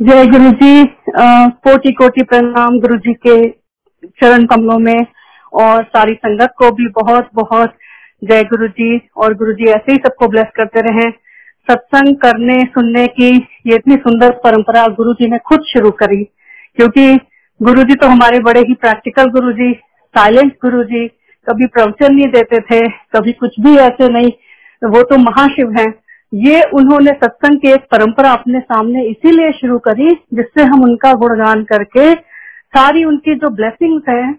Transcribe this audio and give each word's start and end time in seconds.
जय 0.00 0.24
गुरु 0.26 0.50
जी 0.52 0.84
कोटि 1.64 1.90
कोटि 1.92 2.22
प्रणाम 2.22 2.78
गुरु 2.80 2.96
जी 2.96 3.12
के 3.16 3.34
चरण 4.18 4.46
कमलों 4.46 4.78
में 4.78 5.06
और 5.52 5.82
सारी 5.84 6.14
संगत 6.14 6.54
को 6.58 6.70
भी 6.70 6.88
बहुत 6.96 7.28
बहुत 7.34 7.74
जय 8.24 8.44
गुरु 8.44 8.68
जी 8.70 8.96
और 9.16 9.34
गुरु 9.34 9.52
जी 9.52 9.70
ऐसे 9.70 9.92
ही 9.92 9.98
सबको 9.98 10.28
ब्लेस 10.28 10.50
करते 10.56 10.80
रहे। 10.80 11.08
सत्संग 11.68 12.16
करने, 12.16 12.64
सुनने 12.64 13.06
की 13.08 13.30
ये 13.66 13.74
इतनी 13.74 13.96
सुंदर 13.98 14.30
परंपरा 14.44 14.86
गुरु 14.96 15.14
जी 15.14 15.30
ने 15.30 15.38
खुद 15.46 15.62
शुरू 15.68 15.90
करी। 15.92 16.22
क्योंकि 16.78 17.16
गुरु 17.60 17.84
जी 17.84 17.94
तो 17.94 18.08
हमारे 18.08 18.38
बड़े 18.40 18.60
ही 18.60 18.74
प्रैक्टिकल 18.76 19.30
गुरु 19.30 19.52
जी 19.52 19.72
साइलेंट 20.14 20.52
गुरु 20.62 20.82
जी 20.84 21.06
कभी 21.46 21.66
प्रवचन 21.68 22.14
नहीं 22.14 22.28
देते 22.28 22.60
थे, 22.60 22.86
कभी 22.88 23.32
कुछ 23.34 23.60
भी 23.60 23.76
ऐसे 23.78 24.08
नहीं। 24.08 24.30
वो 24.82 25.02
तो 25.02 25.16
महाशिव 25.20 25.78
हैं। 25.78 25.92
ये 26.34 26.62
उन्होंने 26.74 27.12
सत्संग 27.14 27.58
की 27.60 27.68
एक 27.72 27.82
परंपरा 27.90 28.30
अपने 28.32 28.60
सामने 28.60 29.02
इसीलिए 29.06 29.50
शुरू 29.52 29.78
करी 29.78 30.14
जिससे 30.34 30.62
हम 30.62 30.82
उनका 30.84 31.12
गुणगान 31.18 31.62
करके 31.64 32.14
सारी 32.14 33.04
उनकी 33.04 33.34
जो 33.34 33.50
ब्लेसिंग्स 33.50 34.08
है, 34.08 34.34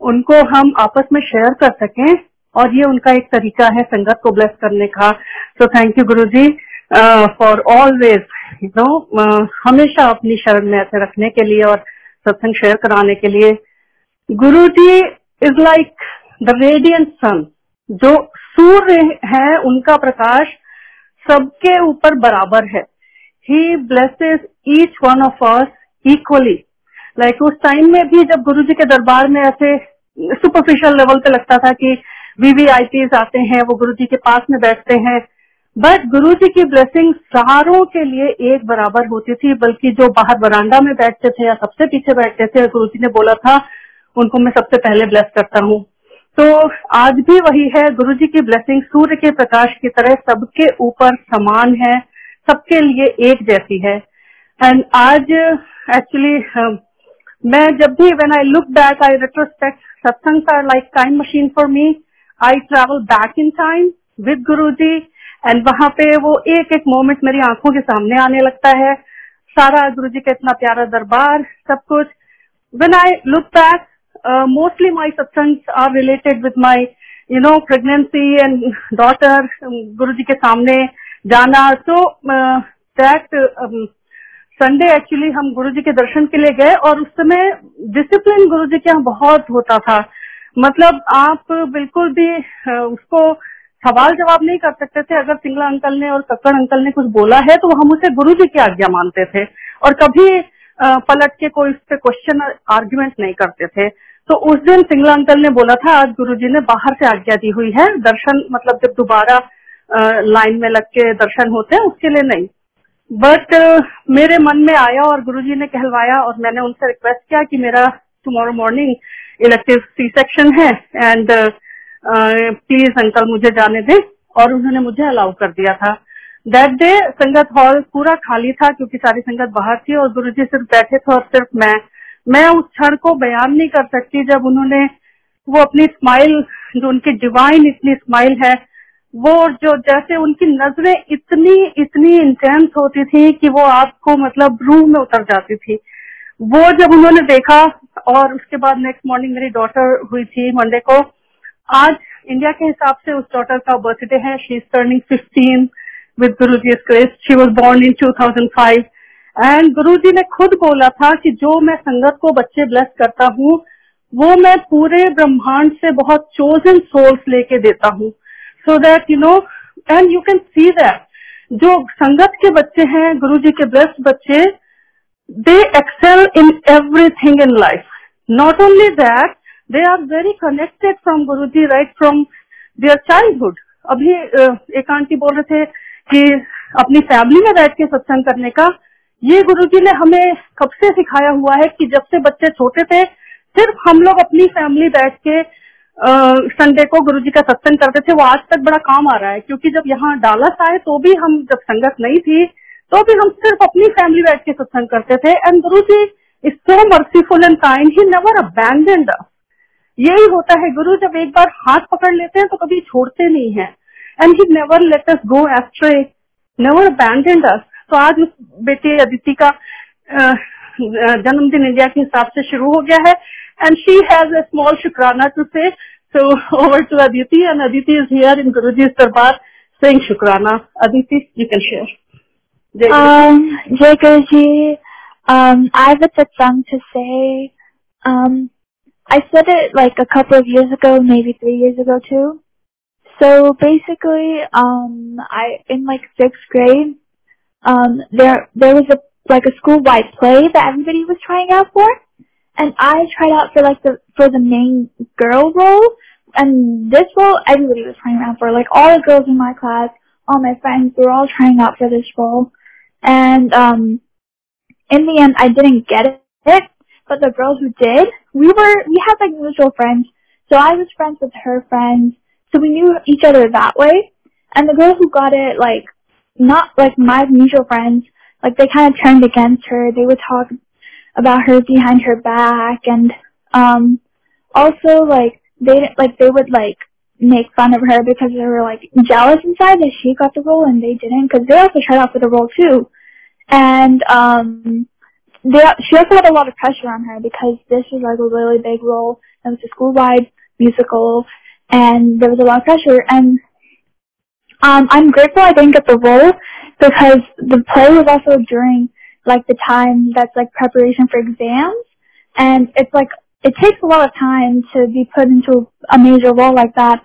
उनको 0.00 0.34
हम 0.48 0.72
आपस 0.78 1.04
में 1.12 1.20
शेयर 1.22 1.54
कर 1.60 1.70
सकें 1.82 2.16
और 2.54 2.74
ये 2.74 2.84
उनका 2.84 3.12
एक 3.12 3.28
तरीका 3.32 3.66
है 3.76 3.82
संगत 3.84 4.20
को 4.22 4.30
ब्लेस 4.32 4.50
करने 4.62 4.86
का। 4.88 5.12
So 5.12 5.66
thank 5.68 5.98
you 5.98 6.04
Guru 6.04 6.24
ji 6.34 6.48
for 7.38 7.60
always 7.70 8.20
you 8.64 8.70
know 8.76 9.48
हमेशा 9.64 10.08
अपनी 10.10 10.36
शरण 10.38 10.70
में 10.70 10.78
ऐसे 10.80 11.02
रखने 11.02 11.30
के 11.30 11.44
लिए 11.44 11.62
और 11.64 11.84
सत्संग 12.26 12.54
शेयर 12.54 12.76
कराने 12.82 13.14
के 13.14 13.28
लिए। 13.28 13.56
Guru 14.28 14.68
ji 14.70 14.98
is 14.98 15.60
like 15.60 15.94
the 16.42 16.60
radiant 16.62 17.08
sun 17.24 17.46
जो 17.88 18.14
सूर्य 18.52 19.18
है 19.26 19.56
उनका 19.60 19.96
प्रकाश 19.96 20.46
सबके 21.30 21.78
ऊपर 21.80 22.14
बराबर 22.14 22.64
है। 22.66 22.82
He 23.48 23.76
blesses 23.76 24.40
each 24.68 24.96
one 25.04 25.22
of 25.22 25.44
us 25.44 25.66
equally 26.04 26.62
like 27.20 27.42
उस 27.42 27.52
टाइम 27.62 27.92
में 27.92 28.08
भी 28.08 28.24
जब 28.24 28.42
गुरु 28.42 28.62
जी 28.62 28.74
के 28.74 28.84
दरबार 28.84 29.28
में 29.28 29.40
ऐसे 29.40 29.76
सुपरफिशियल 30.18 30.96
लेवल 30.96 31.18
पे 31.18 31.30
लगता 31.30 31.56
था 31.58 31.72
कि 31.72 31.92
वीवीआईपीज 32.40 33.14
आते 33.14 33.38
हैं, 33.38 33.62
वो 33.62 33.74
गुरु 33.74 33.92
जी 33.92 34.06
के 34.06 34.16
पास 34.16 34.42
में 34.50 34.60
बैठते 34.60 34.94
हैं। 34.94 35.20
बट 35.76 36.06
गुरु 36.06 36.32
जी 36.34 36.48
की 36.48 36.64
ब्लेसिंग 36.64 37.14
सारों 37.14 37.84
के 37.84 38.04
लिए 38.04 38.54
एक 38.54 38.66
बराबर 38.66 39.06
होती 39.06 39.34
थी, 39.34 39.54
बल्कि 39.54 39.90
जो 39.90 40.08
बाहर 40.08 40.38
बरांडा 40.38 40.80
में 40.80 40.94
बैठते 40.94 41.30
थे 41.30 41.46
या 41.46 41.54
सबसे 41.54 41.86
पीछे 41.86 42.14
बैठते 42.14 42.46
थे 42.46 42.66
गुरु 42.68 42.86
जी 42.86 42.98
ने 42.98 43.08
बोला 43.08 43.34
था, 43.34 43.56
उनको 44.16 44.38
मैं 44.38 44.52
सबसे 44.52 44.76
पहले 44.76 45.06
ब्लेस 45.06 45.30
करता 45.34 45.64
हूँ। 45.64 45.84
तो 46.38 46.44
आज 46.94 47.14
भी 47.26 47.38
वही 47.40 47.68
है 47.76 47.82
गुरु 47.94 48.14
जी 48.14 48.26
की 48.26 48.40
ब्लेसिंग 48.40 48.82
सूर्य 48.82 49.16
के 49.16 49.30
प्रकाश 49.30 49.76
की 49.82 49.88
तरह 49.88 50.14
सबके 50.30 50.66
ऊपर 50.80 51.14
समान 51.34 51.74
है 51.74 51.98
सबके 52.48 52.80
लिए 52.80 53.06
एक 53.30 53.42
जैसी 53.42 53.78
है। 53.86 53.94
एंड 54.60 54.82
आज 54.94 55.30
एक्चुअली 55.96 56.34
uh, 56.38 56.76
मैं 57.46 57.64
जब 57.76 57.94
भी 58.00 58.12
when 58.12 58.36
I 58.38 58.42
look 58.42 58.70
back 58.70 59.02
I 59.02 59.16
retrospect 59.16 59.78
satsang 60.06 60.50
like 60.66 60.90
time 60.94 61.18
machine 61.20 61.48
for 61.56 61.66
me 61.68 61.88
I 62.40 62.60
travel 62.68 63.02
back 63.04 63.32
in 63.38 63.50
time 63.56 63.90
with 64.20 64.44
Guru 64.46 64.70
ji 64.74 64.94
and 65.46 65.66
वहाँ 65.68 65.88
पे 65.96 66.16
वो 66.18 66.38
एक 66.48 66.76
एक 66.76 66.84
मोमेंट 66.88 67.24
मेरी 67.24 67.40
आँखों 67.48 67.72
के 67.72 67.80
सामने 67.80 68.18
आने 68.18 68.40
लगता 68.40 68.76
है। 68.78 68.94
सारा 69.56 69.88
गुरु 69.90 70.08
जी 70.08 70.20
का 70.20 70.30
इतना 70.32 70.52
प्यारा 70.52 70.84
दरबार 70.84 71.42
सब 71.68 71.84
कुछ। 71.88 72.06
When 72.74 72.94
I 72.94 73.20
look 73.26 73.44
back 73.54 73.86
My 74.26 75.10
satsangs 75.10 75.62
are 75.74 75.92
related 75.92 76.42
with 76.42 76.56
my, 76.56 76.86
you 77.28 77.40
know, 77.40 77.60
pregnancy 77.60 78.38
and 78.38 78.74
daughter, 78.96 79.48
um, 79.62 79.96
Guru 79.96 80.14
Ji 80.14 80.24
ke 80.24 80.36
सामने 80.36 80.88
जाना. 81.26 81.70
That 82.98 83.28
um, 83.58 83.88
संडे 84.60 84.86
एक्चुअली 84.94 85.30
हम 85.30 85.52
गुरु 85.54 85.70
जी 85.70 85.82
के 85.82 85.92
दर्शन 85.92 86.26
के 86.26 86.38
लिए 86.38 86.52
गए 86.52 86.74
और 86.88 87.00
उस 87.00 87.08
समय 87.08 87.50
डिसिप्लिन 87.90 88.48
गुरु 88.48 88.66
जी 88.66 88.78
के 88.78 88.90
यहाँ 88.90 89.02
बहुत 89.02 89.46
होता 89.50 89.78
था 89.78 89.98
मतलब 90.58 91.00
आप 91.08 91.52
बिल्कुल 91.52 92.12
भी 92.12 92.28
उसको 92.68 93.20
सवाल 93.82 94.14
जवाब 94.14 94.42
नहीं 94.42 94.58
कर 94.58 94.72
सकते 94.72 95.02
थे 95.02 95.18
अगर 95.18 95.36
सिंगला 95.36 95.66
अंकल 95.66 95.98
ने 96.00 96.10
और 96.10 96.22
कक्कड़ 96.22 96.54
अंकल 96.54 96.84
ने 96.84 96.90
कुछ 96.90 97.06
बोला 97.06 97.38
है 97.40 97.56
तो 97.56 97.68
हम 97.68 97.92
उसे 97.92 98.10
गुरु 98.14 98.34
जी 98.34 98.46
की 98.46 98.58
आज्ञा 98.58 98.88
मानते 98.88 99.24
थे 99.24 99.44
और 99.82 99.94
कभी 99.94 100.40
पलट 100.80 101.32
के 101.40 101.48
कोई 101.48 101.70
उस 101.70 101.76
पर 101.90 101.96
क्वेश्चन 101.96 102.40
आर्ग्यूमेंट 102.70 103.12
नहीं 103.20 103.34
करते 103.34 103.66
थे 103.66 103.88
तो 104.28 104.34
उस 104.44 104.58
दिन 104.60 104.82
सिंगला 104.82 105.12
अंकल 105.12 105.40
ने 105.40 105.50
बोला 105.50 105.74
था, 105.76 105.92
आज 105.92 106.08
गुरुजी 106.10 106.48
ने 106.52 106.60
बाहर 106.62 106.94
से 106.94 107.06
आज्ञा 107.06 107.36
दी 107.36 107.50
हुई 107.50 107.70
है, 107.70 107.86
दर्शन 108.00 108.42
मतलब 108.52 108.78
जब 108.82 108.94
दोबारा 108.96 109.38
लाइन 110.22 110.56
में 110.60 110.68
लग 110.70 110.84
के 110.88 111.12
दर्शन 111.14 111.50
होते 111.50 111.76
हैं, 111.76 111.82
उसके 111.82 112.08
लिए 112.08 112.22
नहीं। 112.24 112.46
बट 113.10 113.54
मेरे 114.10 114.38
मन 114.38 114.58
में 114.60 114.74
आया 114.76 115.02
और 115.02 115.20
गुरुजी 115.24 115.54
ने 115.54 115.66
कहलवाया 115.68 116.20
और 116.20 116.34
मैंने 116.38 116.60
उनसे 116.60 116.86
रिक्वेस्ट 116.86 117.20
किया 117.20 117.42
कि 117.42 117.56
मेरा 117.58 117.86
tomorrow 118.24 118.52
morning 118.54 118.94
elective 119.40 119.78
C 119.78 120.08
section 120.10 120.52
है 120.54 120.70
एंड 120.96 121.30
प्लीज़ 122.04 122.98
अंकल 122.98 123.30
मुझे 123.30 123.50
जाने 123.52 123.82
दें, 123.82 123.98
और 124.36 124.52
उन्होंने 124.52 124.80
मुझे 124.80 125.02
अलाउ 125.04 125.32
कर 125.32 125.50
दिया 125.50 125.72
था। 125.74 125.92
दैट 126.46 126.70
डे 126.72 126.90
संगत 127.12 127.48
हॉल 127.56 127.80
पूरा 127.92 128.14
खाली 128.24 128.52
था, 128.52 128.70
क्योंकि 128.70 128.98
सारी 128.98 129.20
संगत 129.20 129.52
बाहर 129.52 129.76
थी, 129.78 129.94
और 129.96 130.12
गुरुजी 130.12 130.44
सिर्फ़ 130.44 130.64
बैठे 130.66 130.98
थे 130.98 131.12
और 131.14 131.22
सिर्फ़ 131.32 131.58
मैं 131.58 131.74
मैं 132.26 132.46
उस 132.48 132.64
क्षण 132.70 132.96
को 132.96 133.14
बयान 133.14 133.52
नहीं 133.52 133.68
कर 133.68 133.84
सकती 133.86 134.24
जब 134.24 134.46
उन्होंने 134.46 134.84
वो 135.48 135.60
अपनी 135.60 135.84
स्माइल 135.86 136.40
जो 136.76 136.88
उनकी 136.88 137.12
डिवाइन 137.12 137.66
इतनी 137.66 137.94
स्माइल 137.94 138.36
है, 138.44 138.54
वो 139.14 139.48
जो 139.48 139.76
जैसे 139.78 140.16
उनकी 140.16 140.46
नज़रें 140.46 140.94
इतनी 141.12 141.54
इतनी 141.78 142.16
इंटेंस 142.20 142.68
होती 142.76 143.04
थी 143.04 143.32
कि 143.32 143.48
वो 143.48 143.62
आपको 143.62 144.16
मतलब 144.16 144.58
रूह 144.62 144.86
में 144.86 145.00
उतर 145.00 145.22
जाती 145.22 145.56
थी। 145.56 145.78
वो 146.40 146.70
जब 146.72 146.92
उन्होंने 146.94 147.20
देखा 147.26 147.62
और 148.08 148.34
उसके 148.34 148.56
बाद 148.56 148.78
नेक्स्ट 148.78 149.06
मॉर्निंग 149.06 149.34
मेरी 149.34 149.48
डॉटर 149.50 150.00
हुई 150.12 150.24
थी 150.24 150.50
मंडे 150.52 150.80
को, 150.80 151.00
आज 151.68 151.94
इंडिया 152.30 152.50
के 152.52 152.64
हिसाब 152.64 152.96
से 153.04 153.12
उस 153.12 153.24
डॉटर 153.34 153.58
का 153.58 153.76
बर्थडे 153.78 154.16
है 154.26 154.36
she 154.38 154.56
is 154.56 154.62
turning 154.72 155.00
fifteen 155.08 155.68
with 156.18 156.36
Guru 156.40 156.56
ji 156.56 156.74
grace 156.86 157.26
she 157.26 157.34
was 157.34 157.50
born 157.54 157.84
in 157.84 157.94
2005 158.02 158.84
and 159.36 159.72
Guru 159.74 159.96
ji 159.96 160.12
ने 160.12 160.22
खुद 160.32 160.54
बोला 160.60 160.88
था 160.90 161.10
कि 161.22 161.30
जो 161.40 161.58
मैं 161.60 161.76
संगत 161.76 162.18
को 162.20 162.30
बच्चे 162.32 162.66
ब्लेस 162.66 162.86
करता 162.98 163.26
हूँ, 163.38 163.56
वो 164.12 164.36
मैं 164.36 164.56
पूरे 164.70 165.08
ब्रह्मांड 165.10 165.72
से 165.72 165.90
बहुत 165.94 166.28
चोजन 166.34 166.78
सोल्स 166.78 167.28
लेके 167.28 167.58
देता 167.58 167.88
हूँ। 167.88 168.10
So 168.66 168.78
that 168.78 169.10
you 169.10 169.16
know 169.18 169.36
and 169.90 170.10
you 170.12 170.20
can 170.20 170.38
see 170.38 170.70
that 170.70 171.02
जो 171.54 171.74
संगत 171.92 172.32
के 172.42 172.50
बच्चे 172.50 172.84
हैं 172.92 173.18
गुरु 173.18 173.36
जी 173.38 173.50
के 173.50 173.64
ब्लेस्ड 173.66 174.02
बच्चे 174.08 174.44
they 175.42 175.60
excel 175.78 176.26
in 176.36 176.50
everything 176.70 177.42
in 177.42 177.56
life 177.58 177.84
not 178.28 178.60
only 178.60 178.88
that 178.94 179.36
they 179.70 179.82
are 179.90 180.02
very 180.14 180.32
connected 180.40 180.96
from 180.96 181.24
Guru 181.26 181.46
ji 181.56 181.66
right 181.66 181.92
from 181.98 182.24
their 182.78 182.96
childhood 183.10 183.58
अभी 183.90 184.12
एक 184.78 184.90
आंटी 184.90 185.16
बोल 185.16 185.34
रहे 185.36 185.54
थे 185.54 185.64
कि 186.10 186.32
अपनी 186.80 187.00
फैमिली 187.12 187.40
में 187.44 187.54
बैठ 187.54 187.72
के 187.72 187.86
सत्संग 187.86 188.24
करने 188.24 188.50
का 188.50 188.66
ये 189.22 189.42
गुरुजी 189.42 189.80
ने 189.80 189.90
हमें 189.92 190.34
कब 190.58 190.70
से 190.74 190.90
सिखाया 190.92 191.30
हुआ 191.32 191.54
है 191.56 191.66
कि 191.68 191.86
जब 191.86 192.02
से 192.04 192.18
बच्चे 192.20 192.48
छोटे 192.50 192.82
थे, 192.84 193.04
सिर्फ़ 193.04 193.88
हम 193.88 194.02
लोग 194.02 194.18
अपनी 194.20 194.46
फैमिली 194.48 194.88
बैठ 194.90 195.14
के 195.28 195.42
संडे 196.50 196.84
को 196.84 197.00
गुरुजी 197.00 197.30
का 197.30 197.40
सत्संग 197.42 197.78
करते 197.78 198.00
थे, 198.00 198.12
वो 198.12 198.22
आज 198.22 198.38
तक 198.50 198.58
बड़ा 198.60 198.76
काम 198.78 199.08
आ 199.08 199.16
रहा 199.16 199.30
है। 199.30 199.40
क्योंकि 199.40 199.70
जब 199.70 199.82
यहाँ 199.86 200.18
डालस 200.20 200.56
आए 200.62 200.78
तो 200.78 200.98
भी 200.98 201.14
हम, 201.14 201.36
जब 201.42 201.58
संगत 201.60 201.96
नहीं 202.00 202.18
थी 202.20 202.44
तो 202.92 203.02
भी 203.02 203.12
हम 203.14 203.28
सिर्फ़ 203.38 203.62
अपनी 203.64 203.86
फैमिली 203.90 204.22
बैठ 204.22 204.44
के 204.44 204.52
सत्संग 204.52 204.88
करते 204.88 205.16
थे। 205.18 205.30
And 205.38 205.60
Guru 205.62 205.80
ji 205.82 206.02
is 206.44 206.54
so 206.62 206.76
merciful 206.88 207.44
and 207.44 207.56
kind 207.58 207.92
he 207.98 208.04
never 208.06 208.38
abandoned 208.38 209.10
यही 209.98 210.26
होता 210.26 210.58
है, 210.60 210.70
गुरु 210.74 210.96
जब 210.98 211.16
एक 211.16 211.30
बार 211.30 211.50
हाथ 211.58 211.86
पकड़ 211.92 212.12
लेते 212.14 212.38
हैं 212.38 212.48
तो 212.48 212.56
कभी 212.56 212.80
छोड़ते 212.82 213.28
नहीं 213.28 213.52
है। 213.52 213.74
And 214.22 214.34
he 214.34 214.44
never 214.50 214.80
let 214.82 215.10
us 215.10 215.26
go 215.26 215.46
astray 215.52 215.94
never 216.58 216.86
abandoned 216.86 217.46
us 217.46 217.60
तो 217.90 217.96
आज 217.96 218.14
बेटी 218.68 218.98
अदिति 219.00 219.34
का 219.42 219.50
जन्मदिन 220.10 221.66
इंडिया 221.66 221.86
के 221.88 222.00
हिसाब 222.00 222.26
से 222.34 222.42
शुरू 222.50 222.72
हो 222.72 222.80
गया 222.88 222.98
है। 223.06 223.12
And 223.62 223.76
she 223.78 223.94
has 224.12 224.34
a 224.36 224.40
small 224.40 224.76
shukrana 224.82 225.26
to 225.36 225.44
say 225.44 225.68
so 225.70 226.24
over 226.58 226.82
to 226.90 226.96
Aditi. 227.04 227.42
And 227.50 227.62
Aditi 227.62 227.96
is 227.98 228.14
here 228.14 228.40
in 228.40 228.50
Guru 228.58 228.70
ji 228.78 228.86
darbar 229.00 229.40
saying 229.82 230.00
शुक्राना। 230.08 230.54
अदिति 230.84 231.20
यू 231.38 231.46
कैन 231.52 231.60
शेयर 231.68 231.86
जय 232.74 233.94
गुरु। 234.04 234.20
जी 234.32 234.44
आई 235.30 235.84
हैव 235.88 236.04
अ 236.04 236.08
सत्संग 236.20 236.62
टू 236.70 236.78
से 236.78 237.04
um 238.02 238.34
i 239.10 239.16
said 239.32 239.48
it, 239.48 239.74
like, 239.74 239.98
a 240.02 240.04
couple 240.12 240.36
of 240.36 240.48
years 240.52 240.72
ago, 240.74 240.88
maybe 241.00 241.32
three 241.32 241.56
years 241.58 241.76
ago, 241.78 241.96
too. 242.06 242.40
So 243.18 243.28
basically 243.60 244.30
um 244.60 245.20
i, 245.40 245.44
in, 245.74 245.84
like, 245.90 246.06
sixth 246.22 246.46
grade 246.54 246.94
um, 247.66 248.00
there 248.12 248.48
there 248.54 248.74
was 248.74 248.86
a 248.90 248.96
like 249.28 249.44
a 249.44 249.56
school 249.56 249.80
wide 249.82 250.12
play 250.18 250.48
that 250.52 250.68
everybody 250.68 251.04
was 251.04 251.18
trying 251.24 251.50
out 251.50 251.68
for, 251.72 251.86
and 252.56 252.74
I 252.78 253.04
tried 253.16 253.32
out 253.32 253.52
for 253.52 253.62
like 253.62 253.82
the 253.82 253.98
for 254.16 254.30
the 254.30 254.38
main 254.38 254.90
girl 255.18 255.52
role, 255.52 255.96
and 256.34 256.90
this 256.90 257.06
role 257.16 257.38
everybody 257.46 257.82
was 257.82 257.96
trying 258.02 258.22
out 258.24 258.38
for. 258.38 258.52
Like 258.52 258.68
all 258.72 258.96
the 258.96 259.02
girls 259.04 259.24
in 259.26 259.36
my 259.36 259.52
class, 259.58 259.90
all 260.28 260.40
my 260.40 260.58
friends 260.62 260.94
were 260.96 261.10
all 261.10 261.28
trying 261.28 261.60
out 261.60 261.76
for 261.76 261.90
this 261.90 262.06
role, 262.16 262.52
and 263.02 263.52
um, 263.52 264.00
in 264.90 265.06
the 265.06 265.20
end, 265.20 265.34
I 265.38 265.48
didn't 265.48 265.88
get 265.88 266.06
it, 266.06 266.62
but 267.08 267.20
the 267.20 267.32
girls 267.36 267.58
who 267.60 267.70
did, 267.70 268.08
we 268.32 268.46
were, 268.48 268.84
we 268.88 269.02
had 269.06 269.16
like 269.20 269.32
mutual 269.32 269.72
friends. 269.76 270.08
So 270.48 270.56
I 270.56 270.74
was 270.74 270.86
friends 270.96 271.18
with 271.20 271.32
her 271.42 271.66
friends. 271.68 272.14
So 272.52 272.60
we 272.60 272.70
knew 272.70 272.96
each 273.06 273.24
other 273.24 273.48
that 273.50 273.76
way. 273.76 274.12
And 274.54 274.68
the 274.68 274.74
girl 274.74 274.94
who 274.94 275.10
got 275.10 275.32
it, 275.32 275.58
like, 275.58 275.84
not 276.38 276.70
like 276.76 276.96
my 276.98 277.24
mutual 277.26 277.64
friends, 277.64 278.04
like 278.42 278.56
they 278.56 278.68
kind 278.72 278.92
of 278.92 279.00
turned 279.02 279.24
against 279.24 279.66
her. 279.66 279.90
They 279.92 280.06
would 280.06 280.20
talk 280.28 280.48
about 281.16 281.42
her 281.46 281.60
behind 281.60 282.02
her 282.02 282.16
back 282.16 282.80
and, 282.86 283.12
um, 283.52 284.00
also 284.54 285.04
like 285.04 285.40
they, 285.60 285.94
like 285.98 286.18
they 286.18 286.30
would 286.30 286.50
like 286.50 286.78
make 287.18 287.46
fun 287.54 287.74
of 287.74 287.80
her 287.80 288.02
because 288.02 288.30
they 288.30 288.44
were 288.44 288.62
like 288.62 288.80
jealous 289.04 289.40
inside 289.44 289.80
that 289.80 289.92
she 290.02 290.14
got 290.14 290.34
the 290.34 290.42
role 290.42 290.64
and 290.64 290.82
they 290.82 290.94
didn't 290.94 291.28
because 291.30 291.46
they 291.46 291.56
also 291.56 291.78
tried 291.86 291.98
out 291.98 292.12
for 292.12 292.18
the 292.18 292.28
role 292.28 292.48
too. 292.56 292.88
And 293.48 294.02
um 294.08 294.88
they, 295.44 295.60
she 295.88 295.96
also 295.96 296.14
had 296.16 296.26
a 296.26 296.32
lot 296.32 296.48
of 296.48 296.56
pressure 296.56 296.88
on 296.88 297.04
her 297.04 297.20
because 297.20 297.56
this 297.70 297.84
was 297.92 298.02
like 298.02 298.18
a 298.18 298.22
really 298.22 298.58
big 298.58 298.82
role. 298.82 299.20
It 299.44 299.50
was 299.50 299.58
a 299.64 299.68
school-wide 299.68 300.30
musical 300.58 301.24
and 301.70 302.20
there 302.20 302.30
was 302.30 302.38
a 302.40 302.44
lot 302.44 302.58
of 302.58 302.64
pressure 302.64 303.04
and 303.08 303.38
um 304.62 304.88
I'm 304.90 305.10
grateful 305.10 305.42
I 305.42 305.52
didn't 305.52 305.72
get 305.72 305.86
the 305.86 305.98
role 305.98 306.32
because 306.80 307.20
the 307.38 307.64
play 307.72 307.88
was 307.90 308.06
also 308.08 308.38
during 308.48 308.88
like 309.24 309.46
the 309.46 309.56
time 309.66 310.12
that's 310.14 310.34
like 310.36 310.52
preparation 310.52 311.08
for 311.08 311.18
exams 311.18 311.84
and 312.36 312.68
it's 312.76 312.92
like 312.92 313.08
it 313.42 313.54
takes 313.62 313.80
a 313.82 313.86
lot 313.86 314.04
of 314.04 314.14
time 314.18 314.62
to 314.72 314.86
be 314.88 315.08
put 315.14 315.28
into 315.28 315.70
a 315.88 315.98
major 315.98 316.34
role 316.34 316.54
like 316.54 316.74
that. 316.74 317.04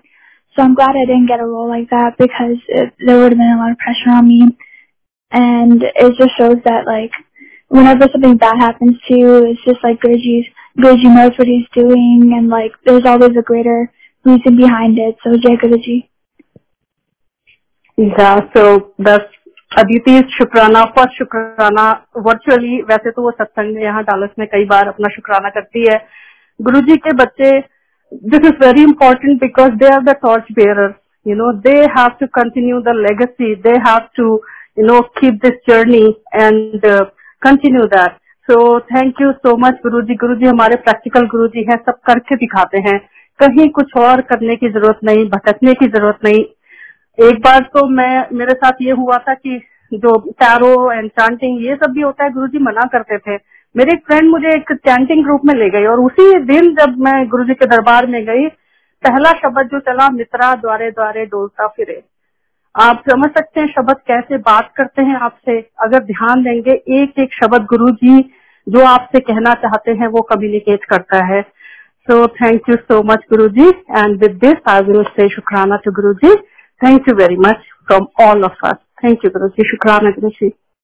So 0.55 0.63
I'm 0.63 0.75
glad 0.75 0.95
I 0.95 1.05
didn't 1.05 1.27
get 1.27 1.39
a 1.39 1.45
role 1.45 1.69
like 1.69 1.89
that 1.91 2.17
because 2.17 2.57
it, 2.67 2.93
there 3.05 3.19
would 3.19 3.31
have 3.31 3.37
been 3.37 3.55
a 3.55 3.61
lot 3.61 3.71
of 3.71 3.77
pressure 3.77 4.09
on 4.09 4.27
me. 4.27 4.57
And 5.31 5.81
it 5.83 6.17
just 6.17 6.35
shows 6.37 6.57
that 6.65 6.85
like 6.85 7.11
whenever 7.69 8.07
something 8.11 8.37
bad 8.37 8.57
happens 8.57 8.97
to 9.07 9.15
you, 9.15 9.45
it's 9.45 9.63
just 9.63 9.79
like 9.83 10.01
Guruji's, 10.01 10.47
Guruji 10.77 11.13
knows 11.13 11.37
what 11.37 11.47
he's 11.47 11.67
doing 11.73 12.33
and 12.35 12.49
like 12.49 12.71
there's 12.85 13.05
always 13.05 13.37
a 13.37 13.43
greater 13.43 13.91
reason 14.25 14.57
behind 14.57 14.97
it. 14.97 15.15
So 15.23 15.37
Jai 15.37 15.55
Guruji. 15.55 16.09
या 17.97 18.39
सो 18.49 18.77
बस 19.01 19.27
अदिति 19.71 20.21
शुक्राना, 20.31 20.83
first 20.87 21.17
शुक्राना 21.17 21.89
virtually 22.19 22.81
वैसे 22.81 23.11
तो 23.11 23.21
वो 23.21 23.31
सत्संग 23.31 23.75
में 23.75 23.83
यहाँ 23.83 24.03
डालस 24.03 24.29
में 24.39 24.47
कई 24.47 24.65
बार 24.65 24.87
अपना 24.87 25.09
शुक्राना 25.09 25.49
करती 25.49 25.85
है। 25.87 25.97
गुरु 26.59 26.81
जी 26.81 26.97
के 26.97 27.13
बच्चे 27.15 27.51
this 28.29 28.45
is 28.45 28.63
very 28.63 28.83
important 28.83 29.39
because 29.41 29.73
they 29.75 29.87
are 29.87 30.01
the 30.03 30.15
torch 30.23 30.51
bearer 30.51 30.81
you 31.25 31.35
know 31.35 31.51
they 31.61 31.75
have 31.97 32.09
to 32.19 32.27
continue 32.33 32.79
the 32.81 32.95
legacy 32.97 33.53
they 33.61 33.77
have 33.87 33.99
to 34.17 34.25
you 34.79 34.85
know 34.85 35.01
keep 35.19 35.39
this 35.43 35.59
journey 35.69 36.05
and 36.35 36.85
continue 37.41 37.85
that 37.87 38.19
so 38.49 38.79
thank 38.87 39.21
you 39.21 39.31
so 39.33 39.55
much 39.57 39.79
Guru 39.83 40.01
ji 40.01 40.15
Guru 40.15 40.35
जी 40.35 40.45
हमारे 40.45 40.75
practical 40.77 41.25
गुरु 41.27 41.47
जी 41.47 41.65
है, 41.69 41.75
सब 41.77 41.99
करके 42.05 42.35
दिखाते 42.35 42.77
हैं। 42.79 42.97
कहीं 43.39 43.69
कुछ 43.71 43.95
और 43.97 44.21
करने 44.21 44.55
की 44.55 44.69
ज़रूरत 44.69 44.99
नहीं, 45.03 45.25
भटकने 45.29 45.73
की 45.73 45.87
ज़रूरत 45.87 46.19
नहीं। 46.23 46.43
एक 47.21 47.39
बार 47.39 47.59
तो 47.73 47.87
मैं, 47.87 48.27
मेरे 48.33 48.53
साथ 48.53 48.81
ये 48.81 48.91
हुआ 48.91 49.17
था 49.17 49.33
कि 49.33 49.61
जो 49.93 50.17
टैरो 50.31 50.91
एंड 50.91 51.09
चांटिंग 51.09 51.65
ये 51.65 51.75
सब 51.75 51.91
भी 51.91 52.01
होता 52.01 52.23
है, 52.23 52.29
गुरुजी 52.29 52.59
मना 52.59 52.85
करते 52.85 53.17
थे। 53.17 53.35
मेरे 53.75 53.93
एक 53.93 54.05
फ्रेंड 54.07 54.29
मुझे 54.29 54.53
एक 54.55 54.71
चैंटिंग 54.71 55.23
ग्रुप 55.23 55.41
में 55.45 55.53
ले 55.55 55.69
गई 55.69 55.85
और 55.85 55.99
उसी 55.99 56.39
दिन 56.39 56.73
जब 56.75 56.97
मैं 56.97 57.27
गुरु 57.29 57.43
जी 57.43 57.53
के 57.53 57.65
दरबार 57.65 58.07
में 58.07 58.25
गई, 58.25 58.47
पहला 59.03 59.31
शब्द 59.31 59.69
जो 59.71 59.79
चला, 59.79 60.09
मित्रा 60.09 60.55
द्वारे 60.55 60.91
द्वारे 60.91 61.25
डोलता 61.25 61.67
फिरे। 61.67 62.01
आप 62.75 63.03
समझ 63.09 63.29
सकते 63.29 63.59
हैं 63.59 63.67
शब्द 63.67 63.95
कैसे 64.07 64.37
बात 64.37 64.71
करते 64.77 65.03
हैं 65.03 65.15
आपसे। 65.15 65.59
अगर 65.79 66.03
ध्यान 66.03 66.43
देंगे, 66.43 66.71
एक 66.71 67.19
एक 67.19 67.33
शब्द 67.33 67.65
गुरु 67.65 67.89
जी 67.89 68.21
जो 68.67 68.85
आपसे 68.85 69.19
कहना 69.19 69.53
चाहते 69.53 69.91
हैं, 69.91 70.07
वो 70.07 70.21
कम्युनिकेट 70.21 70.83
करता 70.83 71.25
है। 71.25 71.41
So 72.07 72.27
thank 72.27 72.69
you 72.69 72.75
so 72.75 73.01
much 73.03 73.25
Guru 73.29 73.47
ji 73.47 73.69
and 73.69 74.19
with 74.19 74.31
this 74.31 74.69
I 74.69 74.81
will 74.81 75.03
say 75.03 75.29
shukrana 75.29 75.75
to 75.75 75.91
Guru 75.91 76.13
ji 76.13 76.33
Thank 76.81 77.07
you 77.07 77.13
very 77.13 77.37
much 77.37 77.59
from 77.87 78.07
all 78.17 78.43
of 78.43 78.53
us. 78.63 78.77
Thank 79.01 79.23
you, 79.23 79.29
Guruji. 79.29 79.61
Shukran, 79.71 80.11
Guruji. 80.17 80.53